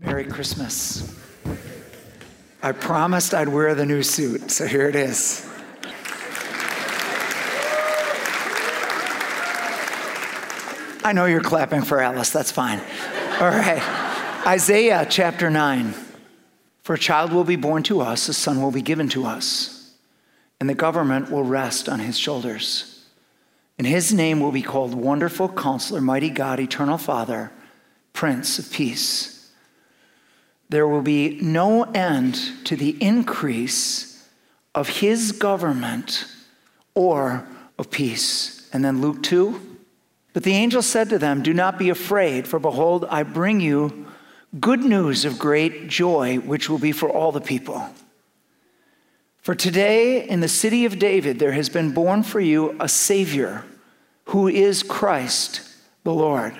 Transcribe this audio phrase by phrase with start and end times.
[0.00, 1.16] Merry Christmas.
[2.62, 5.44] I promised I'd wear the new suit, so here it is.
[11.04, 12.80] I know you're clapping for Alice, that's fine.
[13.40, 13.82] All right.
[14.46, 15.94] Isaiah chapter 9.
[16.82, 19.94] For a child will be born to us, a son will be given to us,
[20.60, 23.04] and the government will rest on his shoulders.
[23.78, 27.52] And his name will be called Wonderful Counselor, Mighty God, Eternal Father,
[28.12, 29.37] Prince of Peace
[30.68, 34.28] there will be no end to the increase
[34.74, 36.26] of his government
[36.94, 37.46] or
[37.78, 38.68] of peace.
[38.72, 39.78] And then Luke 2
[40.32, 44.06] But the angel said to them, Do not be afraid, for behold, I bring you
[44.60, 47.88] good news of great joy, which will be for all the people.
[49.40, 53.64] For today in the city of David there has been born for you a Savior
[54.26, 55.62] who is Christ
[56.04, 56.54] the Lord.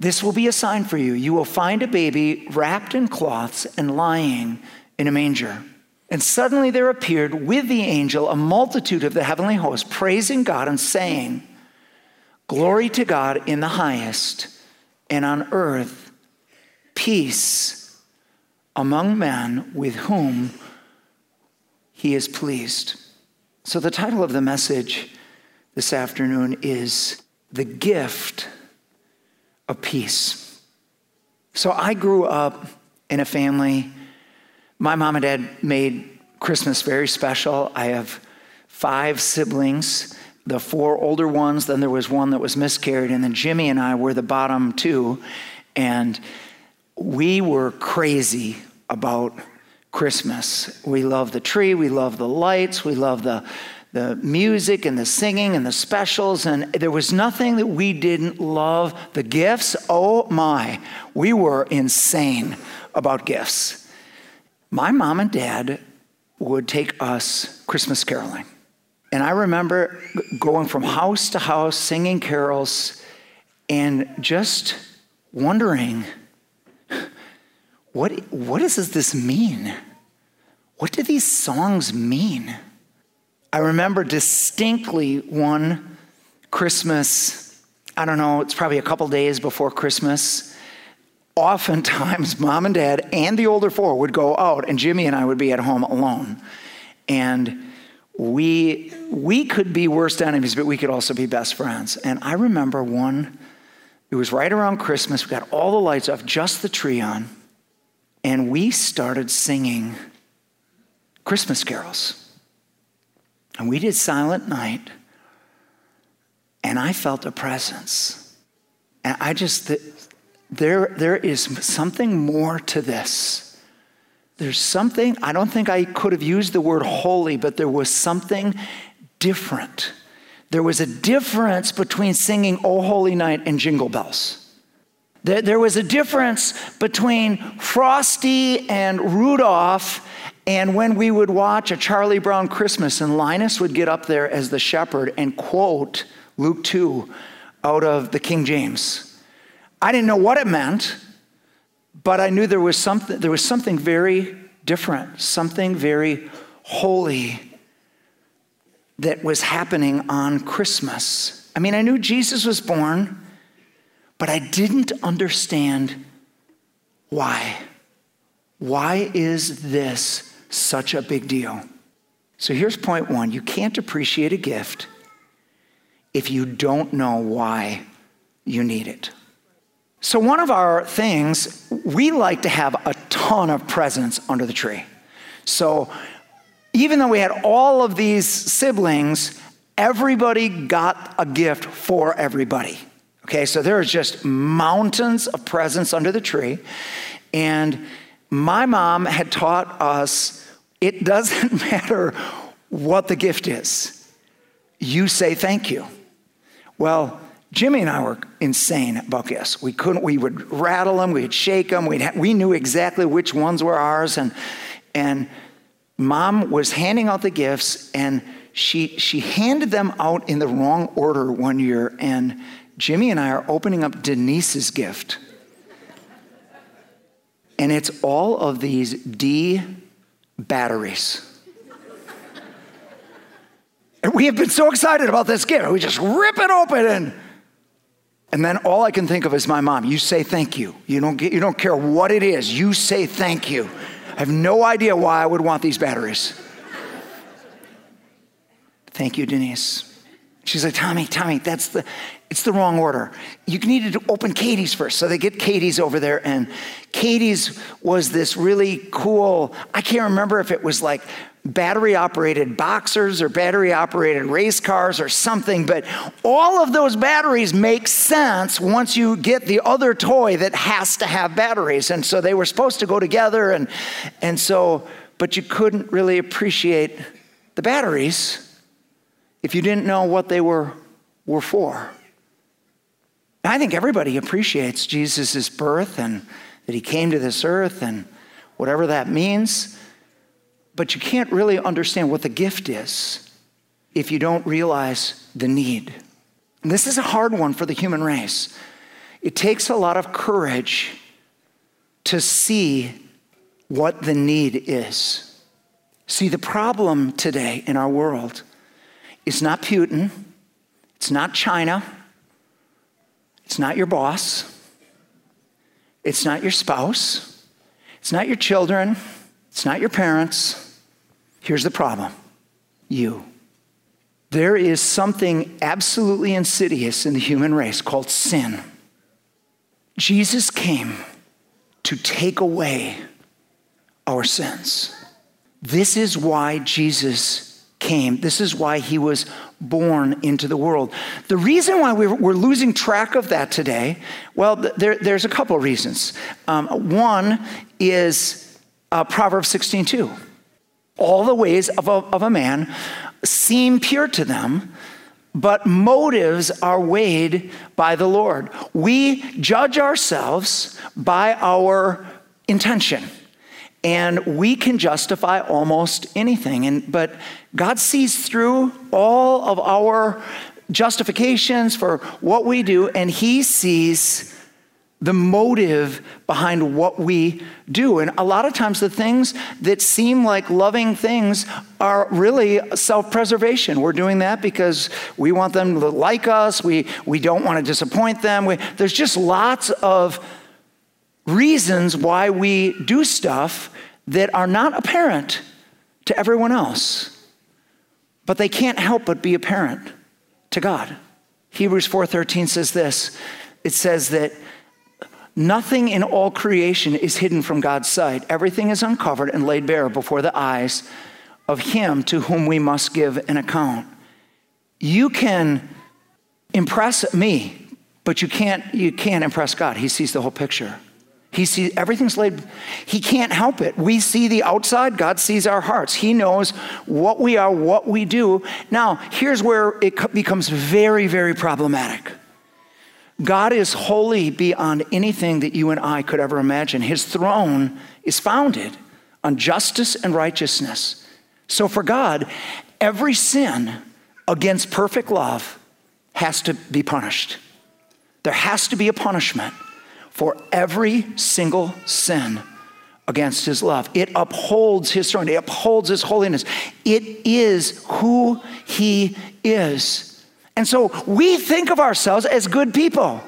[0.00, 1.12] This will be a sign for you.
[1.12, 4.62] You will find a baby wrapped in cloths and lying
[4.96, 5.62] in a manger.
[6.08, 10.68] And suddenly there appeared with the angel a multitude of the heavenly host, praising God
[10.68, 11.46] and saying,
[12.46, 14.48] Glory to God in the highest,
[15.10, 16.10] and on earth,
[16.94, 18.00] peace
[18.74, 20.50] among men with whom
[21.92, 22.94] he is pleased.
[23.64, 25.10] So, the title of the message
[25.74, 27.20] this afternoon is
[27.52, 28.48] The Gift
[29.68, 30.60] of peace.
[31.54, 32.66] So I grew up
[33.10, 33.90] in a family.
[34.78, 37.72] My mom and dad made Christmas very special.
[37.74, 38.20] I have
[38.66, 43.34] five siblings, the four older ones, then there was one that was miscarried, and then
[43.34, 45.22] Jimmy and I were the bottom two.
[45.74, 46.18] And
[46.96, 48.56] we were crazy
[48.88, 49.34] about
[49.90, 50.80] Christmas.
[50.86, 53.44] We love the tree, we love the lights, we love the
[53.92, 58.38] the music and the singing and the specials, and there was nothing that we didn't
[58.38, 58.98] love.
[59.14, 60.80] The gifts, oh my,
[61.14, 62.56] we were insane
[62.94, 63.90] about gifts.
[64.70, 65.80] My mom and dad
[66.38, 68.44] would take us Christmas caroling.
[69.10, 69.98] And I remember
[70.38, 73.02] going from house to house singing carols
[73.68, 74.74] and just
[75.32, 76.04] wondering
[77.92, 79.74] what, what does this mean?
[80.76, 82.54] What do these songs mean?
[83.52, 85.96] I remember distinctly one
[86.50, 87.62] Christmas,
[87.96, 90.54] I don't know, it's probably a couple days before Christmas.
[91.34, 95.24] Oftentimes, mom and dad and the older four would go out, and Jimmy and I
[95.24, 96.42] would be at home alone.
[97.08, 97.72] And
[98.18, 101.96] we, we could be worst enemies, but we could also be best friends.
[101.96, 103.38] And I remember one,
[104.10, 105.24] it was right around Christmas.
[105.24, 107.28] We got all the lights off, just the tree on.
[108.24, 109.94] And we started singing
[111.24, 112.17] Christmas carols.
[113.58, 114.90] And we did Silent Night,
[116.62, 118.36] and I felt a presence.
[119.02, 119.72] And I just,
[120.50, 123.60] there, there is something more to this.
[124.36, 127.90] There's something, I don't think I could have used the word holy, but there was
[127.90, 128.54] something
[129.18, 129.92] different.
[130.50, 134.44] There was a difference between singing Oh Holy Night and Jingle Bells.
[135.24, 140.06] There, there was a difference between Frosty and Rudolph
[140.48, 144.30] and when we would watch a Charlie Brown Christmas, and Linus would get up there
[144.30, 146.06] as the shepherd and quote
[146.38, 147.06] Luke 2
[147.62, 149.22] out of the King James.
[149.82, 150.96] I didn't know what it meant,
[152.02, 156.30] but I knew there was something, there was something very different, something very
[156.62, 157.58] holy
[158.98, 161.52] that was happening on Christmas.
[161.54, 163.22] I mean, I knew Jesus was born,
[164.16, 166.06] but I didn't understand
[167.10, 167.58] why.
[168.58, 171.62] Why is this such a big deal.
[172.38, 174.86] So here's point one you can't appreciate a gift
[176.14, 177.86] if you don't know why
[178.44, 179.10] you need it.
[180.00, 184.52] So, one of our things, we like to have a ton of presents under the
[184.52, 184.84] tree.
[185.44, 185.90] So,
[186.72, 189.40] even though we had all of these siblings,
[189.76, 192.78] everybody got a gift for everybody.
[193.24, 196.58] Okay, so there's just mountains of presents under the tree.
[197.34, 197.86] And
[198.30, 200.44] my mom had taught us
[200.80, 202.14] it doesn't matter
[202.68, 204.10] what the gift is,
[204.78, 205.86] you say thank you.
[206.76, 207.20] Well,
[207.50, 209.62] Jimmy and I were insane about gifts.
[209.62, 213.32] We couldn't, we would rattle them, we'd shake them, we'd ha- we knew exactly which
[213.32, 214.18] ones were ours.
[214.18, 214.34] And,
[214.94, 215.28] and
[215.96, 218.22] mom was handing out the gifts, and
[218.52, 221.96] she, she handed them out in the wrong order one year.
[221.98, 222.38] And
[222.76, 225.18] Jimmy and I are opening up Denise's gift.
[227.58, 229.62] And it's all of these D
[230.38, 231.24] batteries.
[234.02, 235.70] and we have been so excited about this gift.
[235.70, 237.14] We just rip it open and
[238.30, 239.84] And then all I can think of is my mom.
[239.84, 240.74] You say thank you.
[240.86, 242.52] You don't, get, you don't care what it is.
[242.52, 243.64] You say thank you.
[244.14, 246.38] I have no idea why I would want these batteries.
[248.88, 249.84] thank you, Denise.
[250.44, 251.84] She's like, Tommy, Tommy, that's the,
[252.30, 253.10] it's the wrong order.
[253.46, 254.98] You needed to open Katie's first.
[254.98, 256.48] So they get Katie's over there, and
[256.92, 261.02] Katie's was this really cool, I can't remember if it was like
[261.44, 265.84] battery operated boxers or battery operated race cars or something, but
[266.22, 271.06] all of those batteries make sense once you get the other toy that has to
[271.06, 271.90] have batteries.
[271.90, 273.68] And so they were supposed to go together, and,
[274.20, 274.86] and so,
[275.16, 276.98] but you couldn't really appreciate
[277.54, 278.44] the batteries
[279.42, 280.72] if you didn't know what they were,
[281.24, 281.90] were for.
[283.44, 286.26] I think everybody appreciates Jesus' birth and
[286.66, 288.06] that he came to this earth and
[288.56, 289.78] whatever that means
[290.78, 293.28] but you can't really understand what the gift is
[293.94, 295.92] if you don't realize the need.
[296.62, 298.56] And this is a hard one for the human race.
[299.20, 300.92] It takes a lot of courage
[302.04, 302.94] to see
[303.66, 305.42] what the need is.
[306.06, 308.44] See, the problem today in our world
[309.26, 310.10] is not Putin,
[310.94, 311.82] it's not China,
[313.48, 314.44] it's not your boss,
[316.04, 317.46] it's not your spouse,
[317.98, 318.94] it's not your children,
[319.48, 320.78] it's not your parents.
[321.40, 322.12] Here's the problem
[322.90, 323.24] you.
[324.28, 328.62] There is something absolutely insidious in the human race called sin.
[329.96, 330.98] Jesus came
[331.84, 332.98] to take away
[334.06, 334.94] our sins.
[335.62, 338.18] This is why Jesus came.
[338.18, 339.24] This is why he was
[339.60, 340.92] born into the world.
[341.28, 343.98] The reason why we're, losing track of that today,
[344.34, 346.12] well, there, there's a couple reasons.
[346.46, 347.44] Um, one
[347.80, 348.58] is
[348.92, 350.10] uh, Proverbs 16 2
[350.98, 352.74] all the ways of a, of a man
[353.24, 354.74] seem pure to them,
[355.34, 358.50] but motives are weighed by the Lord.
[358.74, 362.04] We judge ourselves by our
[362.48, 363.04] intention.
[363.84, 366.66] And we can justify almost anything.
[366.66, 367.14] And, but
[367.56, 370.22] God sees through all of our
[370.70, 374.34] justifications for what we do, and He sees
[375.00, 377.40] the motive behind what we
[377.70, 378.00] do.
[378.00, 381.46] And a lot of times, the things that seem like loving things
[381.80, 383.80] are really self preservation.
[383.80, 387.62] We're doing that because we want them to like us, we, we don't want to
[387.62, 388.44] disappoint them.
[388.44, 390.18] We, there's just lots of
[391.26, 393.70] reasons why we do stuff
[394.08, 395.42] that are not apparent
[396.06, 397.17] to everyone else,
[398.28, 399.90] but they can't help but be apparent
[400.50, 400.94] to God.
[401.48, 403.16] Hebrews 4:13 says this.
[403.64, 404.32] It says that
[405.34, 408.24] Nothing in all creation is hidden from God's sight.
[408.28, 410.82] Everything is uncovered and laid bare before the eyes
[411.46, 413.86] of Him to whom we must give an account.
[414.80, 415.68] You can
[416.52, 417.68] impress me,
[418.02, 419.76] but you can't, you can't impress God.
[419.76, 420.80] He sees the whole picture.
[421.30, 422.42] He sees everything's laid,
[422.86, 423.76] he can't help it.
[423.76, 425.94] We see the outside, God sees our hearts.
[425.94, 426.50] He knows
[426.86, 428.42] what we are, what we do.
[428.70, 432.12] Now, here's where it becomes very, very problematic.
[433.22, 436.82] God is holy beyond anything that you and I could ever imagine.
[436.82, 438.76] His throne is founded
[439.22, 441.06] on justice and righteousness.
[441.48, 442.26] So for God,
[442.80, 443.82] every sin
[444.28, 445.58] against perfect love
[446.14, 447.38] has to be punished.
[448.22, 449.52] There has to be a punishment
[450.18, 452.40] for every single sin
[453.06, 453.88] against his love.
[453.94, 456.44] It upholds his throne, it upholds his holiness.
[456.84, 460.26] It is who he is.
[460.56, 463.22] And so we think of ourselves as good people,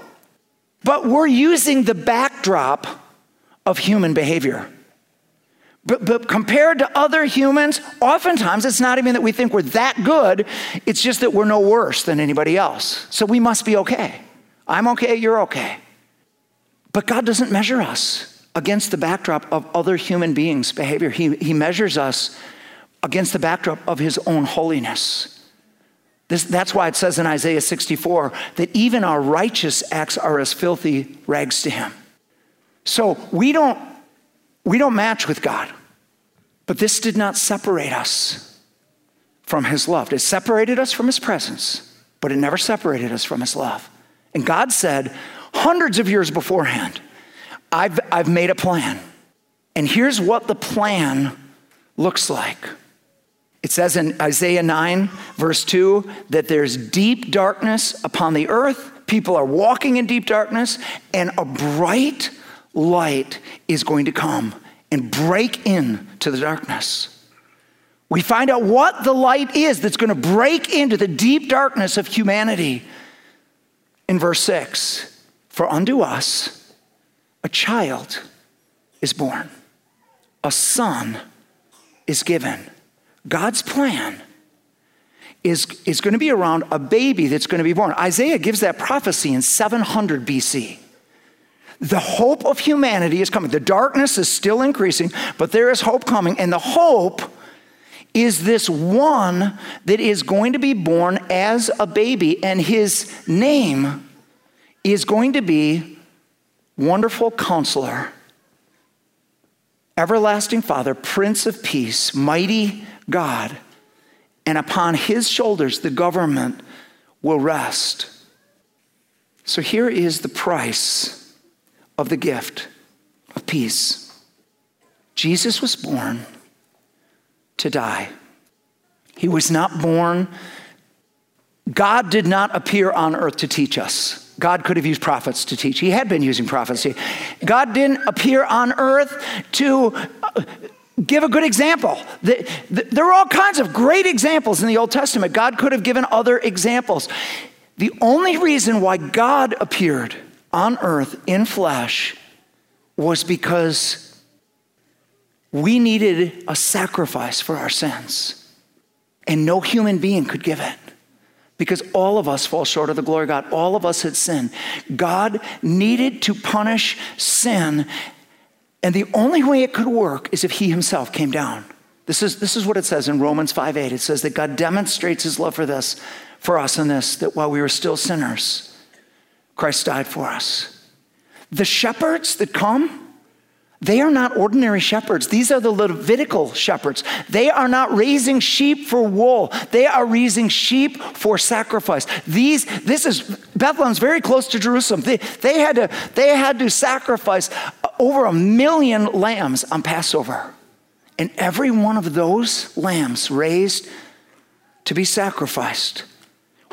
[0.82, 2.88] but we're using the backdrop
[3.64, 4.68] of human behavior.
[5.86, 10.02] But, but, compared to other humans, oftentimes it's not even that we think we're that
[10.02, 10.44] good,
[10.86, 13.06] it's just that we're no worse than anybody else.
[13.10, 14.20] So we must be okay.
[14.66, 15.78] I'm okay, you're okay.
[16.92, 21.52] But God doesn't measure us against the backdrop of other human beings' behavior, He, he
[21.52, 22.38] measures us
[23.02, 25.40] against the backdrop of His own holiness.
[26.30, 30.52] This, that's why it says in Isaiah 64 that even our righteous acts are as
[30.52, 31.92] filthy rags to him.
[32.84, 33.76] So we don't,
[34.64, 35.68] we don't match with God.
[36.66, 38.60] But this did not separate us
[39.42, 40.12] from his love.
[40.12, 43.90] It separated us from his presence, but it never separated us from his love.
[44.32, 45.12] And God said,
[45.60, 47.00] hundreds of years beforehand,
[47.70, 48.98] I've, I've made a plan.
[49.76, 51.36] And here's what the plan
[51.96, 52.68] looks like.
[53.62, 58.90] It says in Isaiah 9, verse 2, that there's deep darkness upon the earth.
[59.06, 60.78] People are walking in deep darkness,
[61.12, 62.30] and a bright
[62.72, 63.38] light
[63.68, 64.54] is going to come
[64.90, 67.22] and break into the darkness.
[68.08, 71.98] We find out what the light is that's going to break into the deep darkness
[71.98, 72.82] of humanity.
[74.08, 75.19] in verse 6
[75.50, 76.72] For unto us
[77.44, 78.22] a child
[79.02, 79.50] is born,
[80.42, 81.18] a son
[82.06, 82.70] is given.
[83.28, 84.22] God's plan
[85.44, 87.92] is, is going to be around a baby that's going to be born.
[87.92, 90.78] Isaiah gives that prophecy in 700 BC.
[91.80, 93.50] The hope of humanity is coming.
[93.50, 96.38] The darkness is still increasing, but there is hope coming.
[96.38, 97.22] And the hope
[98.12, 104.09] is this one that is going to be born as a baby, and his name
[104.84, 105.98] is going to be
[106.76, 108.12] Wonderful Counselor,
[109.96, 113.56] Everlasting Father, Prince of Peace, Mighty God.
[114.46, 116.60] And upon his shoulders the government
[117.22, 118.08] will rest.
[119.44, 121.34] So here is the price
[121.98, 122.68] of the gift
[123.36, 124.06] of peace.
[125.14, 126.24] Jesus was born
[127.58, 128.08] to die.
[129.16, 130.28] He was not born,
[131.70, 134.29] God did not appear on earth to teach us.
[134.40, 135.78] God could have used prophets to teach.
[135.78, 136.94] He had been using prophecy.
[137.44, 140.42] God didn't appear on earth to uh,
[141.04, 141.98] give a good example.
[142.22, 145.34] There are all kinds of great examples in the Old Testament.
[145.34, 147.08] God could have given other examples.
[147.76, 150.16] The only reason why God appeared
[150.52, 152.16] on earth in flesh
[152.96, 154.22] was because
[155.52, 158.36] we needed a sacrifice for our sins.
[159.26, 160.89] And no human being could give it
[161.60, 163.52] because all of us fall short of the glory of God.
[163.52, 164.48] All of us had sinned.
[164.96, 167.86] God needed to punish sin,
[168.82, 171.66] and the only way it could work is if He Himself came down.
[172.06, 173.92] This is, this is what it says in Romans 5 8.
[173.92, 176.00] It says that God demonstrates His love for this,
[176.38, 178.74] for us in this, that while we were still sinners,
[179.54, 180.88] Christ died for us.
[181.52, 183.09] The shepherds that come,
[183.82, 185.28] they are not ordinary shepherds.
[185.28, 187.02] These are the Levitical shepherds.
[187.30, 189.52] They are not raising sheep for wool.
[189.70, 192.06] They are raising sheep for sacrifice.
[192.26, 193.22] These, this is,
[193.56, 195.00] Bethlehem's very close to Jerusalem.
[195.00, 197.48] They, they, had to, they had to sacrifice
[197.98, 200.52] over a million lambs on Passover.
[201.18, 203.88] And every one of those lambs raised
[204.84, 206.04] to be sacrificed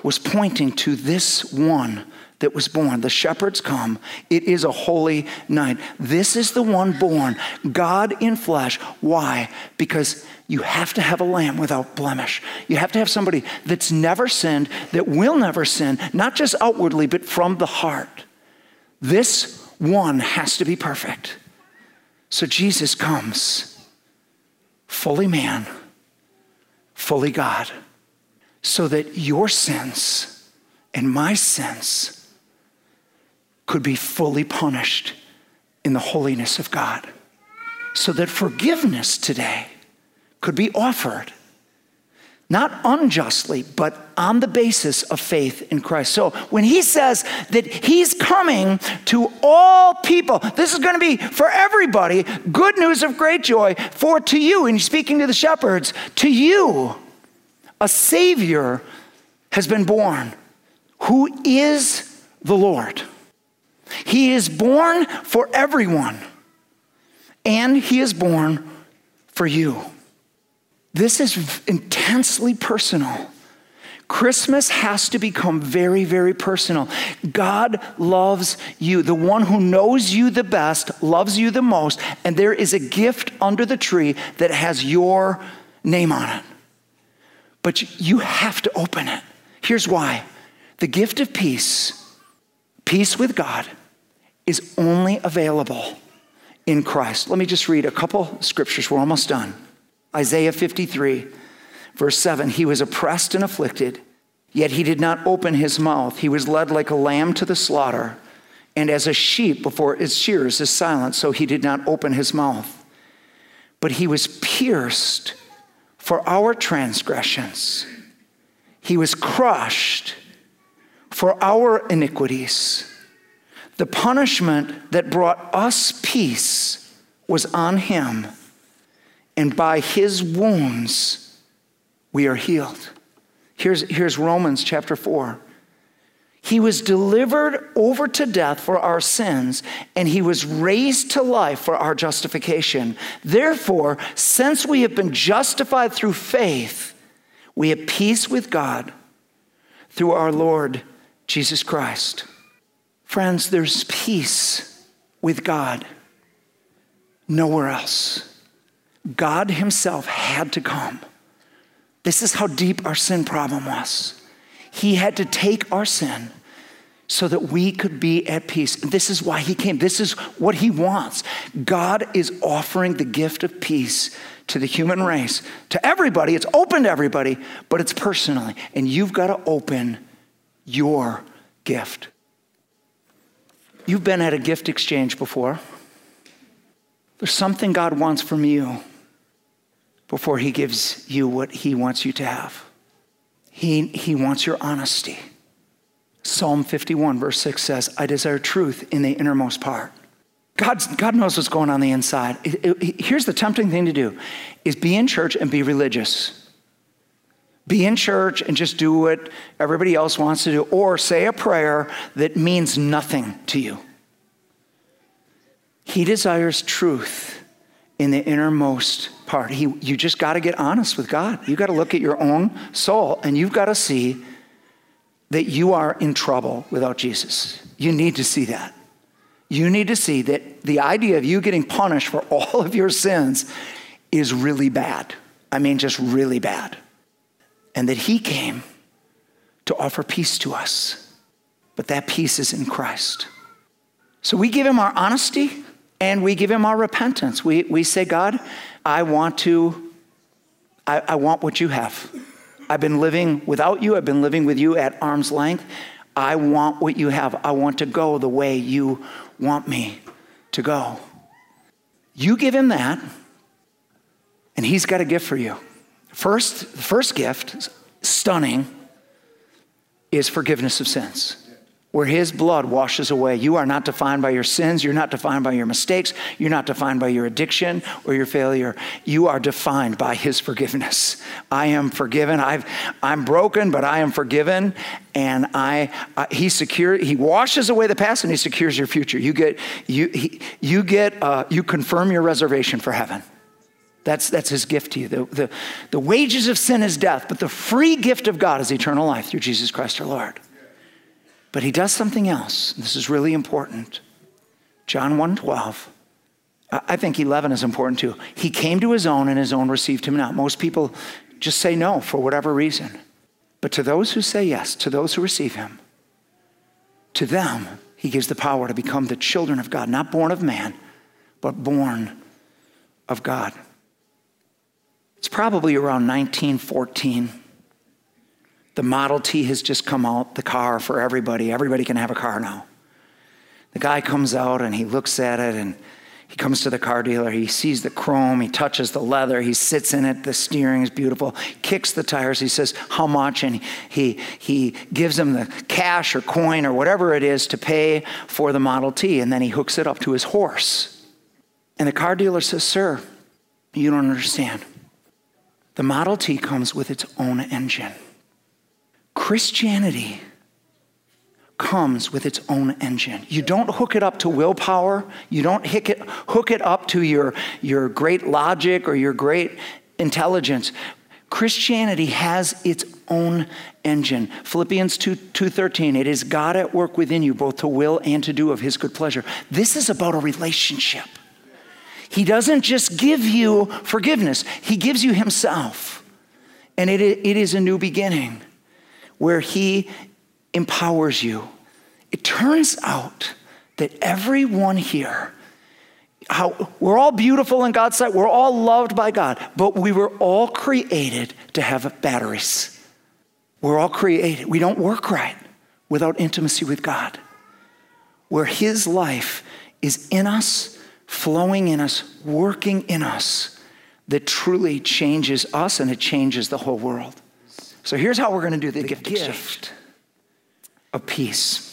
[0.04, 2.06] was pointing to this one
[2.40, 3.02] that was born.
[3.02, 4.00] The shepherds come.
[4.30, 5.78] It is a holy night.
[6.00, 7.36] This is the one born,
[7.72, 8.78] God in flesh.
[9.02, 9.50] Why?
[9.78, 12.42] Because you have to have a lamb without blemish.
[12.68, 17.08] You have to have somebody that's never sinned, that will never sin, not just outwardly,
[17.08, 18.26] but from the heart.
[19.02, 21.38] This one has to be perfect.
[22.30, 23.88] So Jesus comes,
[24.88, 25.66] fully man,
[26.94, 27.70] fully God,
[28.62, 30.50] so that your sins
[30.94, 32.17] and my sins
[33.68, 35.14] could be fully punished
[35.86, 37.08] in the holiness of God.
[37.94, 39.68] So that forgiveness today
[40.42, 41.34] could be offered,
[42.50, 46.14] not unjustly, but on the basis of faith in Christ.
[46.14, 51.18] So when he says that he's coming to all people, this is going to be
[51.18, 53.76] for everybody good news of great joy.
[53.92, 56.96] For to you, and speaking to the shepherds, to you,
[57.82, 58.82] a Savior
[59.52, 60.34] has been born
[61.02, 63.02] who is the Lord.
[64.08, 66.18] He is born for everyone,
[67.44, 68.66] and He is born
[69.28, 69.82] for you.
[70.94, 73.30] This is intensely personal.
[74.08, 76.88] Christmas has to become very, very personal.
[77.30, 79.02] God loves you.
[79.02, 82.80] The one who knows you the best loves you the most, and there is a
[82.80, 85.44] gift under the tree that has your
[85.84, 86.46] name on it.
[87.62, 89.22] But you have to open it.
[89.60, 90.24] Here's why
[90.78, 92.16] the gift of peace,
[92.86, 93.68] peace with God,
[94.48, 95.98] is only available
[96.66, 97.30] in Christ.
[97.30, 98.90] Let me just read a couple scriptures.
[98.90, 99.54] We're almost done.
[100.16, 101.28] Isaiah 53,
[101.96, 104.02] verse 7 He was oppressed and afflicted,
[104.54, 106.20] yet he did not open his mouth.
[106.20, 108.18] He was led like a lamb to the slaughter,
[108.76, 112.34] and as a sheep before its shears is silent, so he did not open his
[112.34, 112.86] mouth.
[113.80, 115.36] But he was pierced
[115.98, 117.86] for our transgressions,
[118.80, 120.16] he was crushed
[121.12, 122.94] for our iniquities.
[123.78, 126.96] The punishment that brought us peace
[127.28, 128.28] was on him,
[129.36, 131.40] and by his wounds
[132.12, 132.90] we are healed.
[133.56, 135.40] Here's, here's Romans chapter 4.
[136.42, 139.62] He was delivered over to death for our sins,
[139.96, 142.96] and he was raised to life for our justification.
[143.24, 146.94] Therefore, since we have been justified through faith,
[147.54, 148.94] we have peace with God
[149.90, 150.84] through our Lord
[151.28, 152.26] Jesus Christ.
[153.08, 154.86] Friends, there's peace
[155.22, 155.86] with God
[157.28, 158.38] nowhere else.
[159.16, 161.00] God Himself had to come.
[162.04, 164.22] This is how deep our sin problem was.
[164.70, 166.32] He had to take our sin,
[167.08, 168.76] so that we could be at peace.
[168.76, 169.78] This is why he came.
[169.78, 171.24] This is what he wants.
[171.64, 174.14] God is offering the gift of peace
[174.48, 176.36] to the human race, to everybody.
[176.36, 177.38] It's open to everybody,
[177.70, 178.56] but it's personally.
[178.74, 180.06] And you've got to open
[180.66, 181.24] your
[181.64, 182.10] gift.
[183.88, 185.60] You've been at a gift exchange before.
[187.18, 188.84] There's something God wants from you
[190.08, 192.66] before he gives you what he wants you to have.
[193.50, 195.18] He, he wants your honesty.
[196.22, 199.94] Psalm 51, verse 6 says, I desire truth in the innermost part.
[200.58, 202.38] God's, God knows what's going on the inside.
[202.44, 204.18] It, it, here's the tempting thing to do
[204.66, 206.47] is be in church and be religious.
[207.68, 211.34] Be in church and just do what everybody else wants to do, or say a
[211.34, 213.78] prayer that means nothing to you.
[215.84, 217.44] He desires truth
[218.00, 219.52] in the innermost part.
[219.52, 221.46] He, you just got to get honest with God.
[221.48, 224.24] You got to look at your own soul and you've got to see
[225.30, 227.62] that you are in trouble without Jesus.
[227.78, 228.74] You need to see that.
[229.50, 232.90] You need to see that the idea of you getting punished for all of your
[232.90, 233.52] sins
[234.12, 235.14] is really bad.
[235.52, 236.78] I mean, just really bad.
[237.78, 238.64] And that He came
[239.66, 241.14] to offer peace to us.
[241.76, 243.28] But that peace is in Christ.
[244.24, 245.64] So we give Him our honesty
[246.00, 247.46] and we give Him our repentance.
[247.46, 248.40] We, we say, God,
[248.84, 249.94] I want to,
[250.88, 252.12] I, I want what you have.
[252.68, 255.64] I've been living without you, I've been living with you at arm's length.
[256.16, 257.40] I want what you have.
[257.46, 259.06] I want to go the way you
[259.40, 260.00] want me
[260.54, 261.00] to go.
[262.16, 263.00] You give him that,
[264.56, 265.58] and he's got a gift for you.
[266.18, 267.70] First, the first gift,
[268.02, 268.66] stunning,
[270.12, 271.48] is forgiveness of sins
[271.92, 273.36] where his blood washes away.
[273.36, 274.84] You are not defined by your sins.
[274.84, 276.16] You're not defined by your mistakes.
[276.40, 278.76] You're not defined by your addiction or your failure.
[279.06, 281.22] You are defined by his forgiveness.
[281.52, 282.40] I am forgiven.
[282.40, 282.66] I've,
[283.04, 284.74] I'm broken, but I am forgiven.
[285.14, 289.20] And I, I he secure, he washes away the past and he secures your future.
[289.20, 293.22] You get, you, he, you get, uh, you confirm your reservation for heaven.
[294.08, 295.10] That's, that's his gift to you.
[295.10, 295.50] The, the,
[295.92, 299.26] the wages of sin is death, but the free gift of God is eternal life
[299.26, 300.40] through Jesus Christ our Lord.
[301.52, 302.72] But he does something else.
[302.72, 304.00] This is really important.
[304.86, 305.90] John 1:12.
[306.72, 308.16] I think 11 is important too.
[308.34, 310.34] He came to his own and his own received him not.
[310.34, 310.94] Most people
[311.42, 312.98] just say no for whatever reason.
[313.60, 315.80] But to those who say yes, to those who receive him,
[317.16, 320.42] to them he gives the power to become the children of God, not born of
[320.42, 320.76] man,
[321.42, 322.22] but born
[323.10, 323.52] of God.
[325.18, 327.44] It's probably around 1914
[328.78, 331.52] the Model T has just come out, the car for everybody.
[331.52, 332.68] Everybody can have a car now.
[333.74, 335.76] The guy comes out and he looks at it and
[336.28, 337.32] he comes to the car dealer.
[337.32, 338.40] He sees the chrome.
[338.40, 339.42] He touches the leather.
[339.42, 340.24] He sits in it.
[340.24, 341.34] The steering is beautiful.
[341.64, 342.40] Kicks the tires.
[342.40, 343.44] He says, How much?
[343.44, 348.04] And he, he gives him the cash or coin or whatever it is to pay
[348.28, 349.22] for the Model T.
[349.22, 351.04] And then he hooks it up to his horse.
[351.80, 353.02] And the car dealer says, Sir,
[353.74, 354.64] you don't understand.
[355.78, 357.92] The Model T comes with its own engine.
[359.14, 360.22] Christianity
[361.60, 363.28] comes with its own engine.
[363.30, 365.06] You don't hook it up to willpower.
[365.30, 369.52] You don't hook it, up to your, your great logic or your great
[370.00, 370.72] intelligence.
[371.30, 373.46] Christianity has its own
[373.84, 374.32] engine.
[374.46, 378.34] Philippians 2, 2.13, it is God at work within you both to will and to
[378.34, 379.24] do of his good pleasure.
[379.52, 381.06] This is about a relationship.
[382.10, 386.04] He doesn't just give you forgiveness, he gives you himself.
[386.78, 388.42] And it, it is a new beginning
[389.18, 389.90] where He
[390.54, 391.50] empowers you.
[392.12, 393.34] It turns out
[393.78, 395.34] that everyone here,
[396.30, 400.10] how, we're all beautiful in God's sight, we're all loved by God, but we were
[400.18, 402.74] all created to have batteries.
[403.62, 404.48] We're all created.
[404.48, 405.36] We don't work right
[405.90, 407.20] without intimacy with God,
[408.30, 409.44] where His life
[409.82, 410.77] is in us,
[411.08, 413.60] flowing in us, working in us,
[414.08, 417.16] that truly changes us and it changes the whole world.
[417.84, 419.74] So here's how we're going to do the, the gift, gift
[420.94, 421.67] of peace.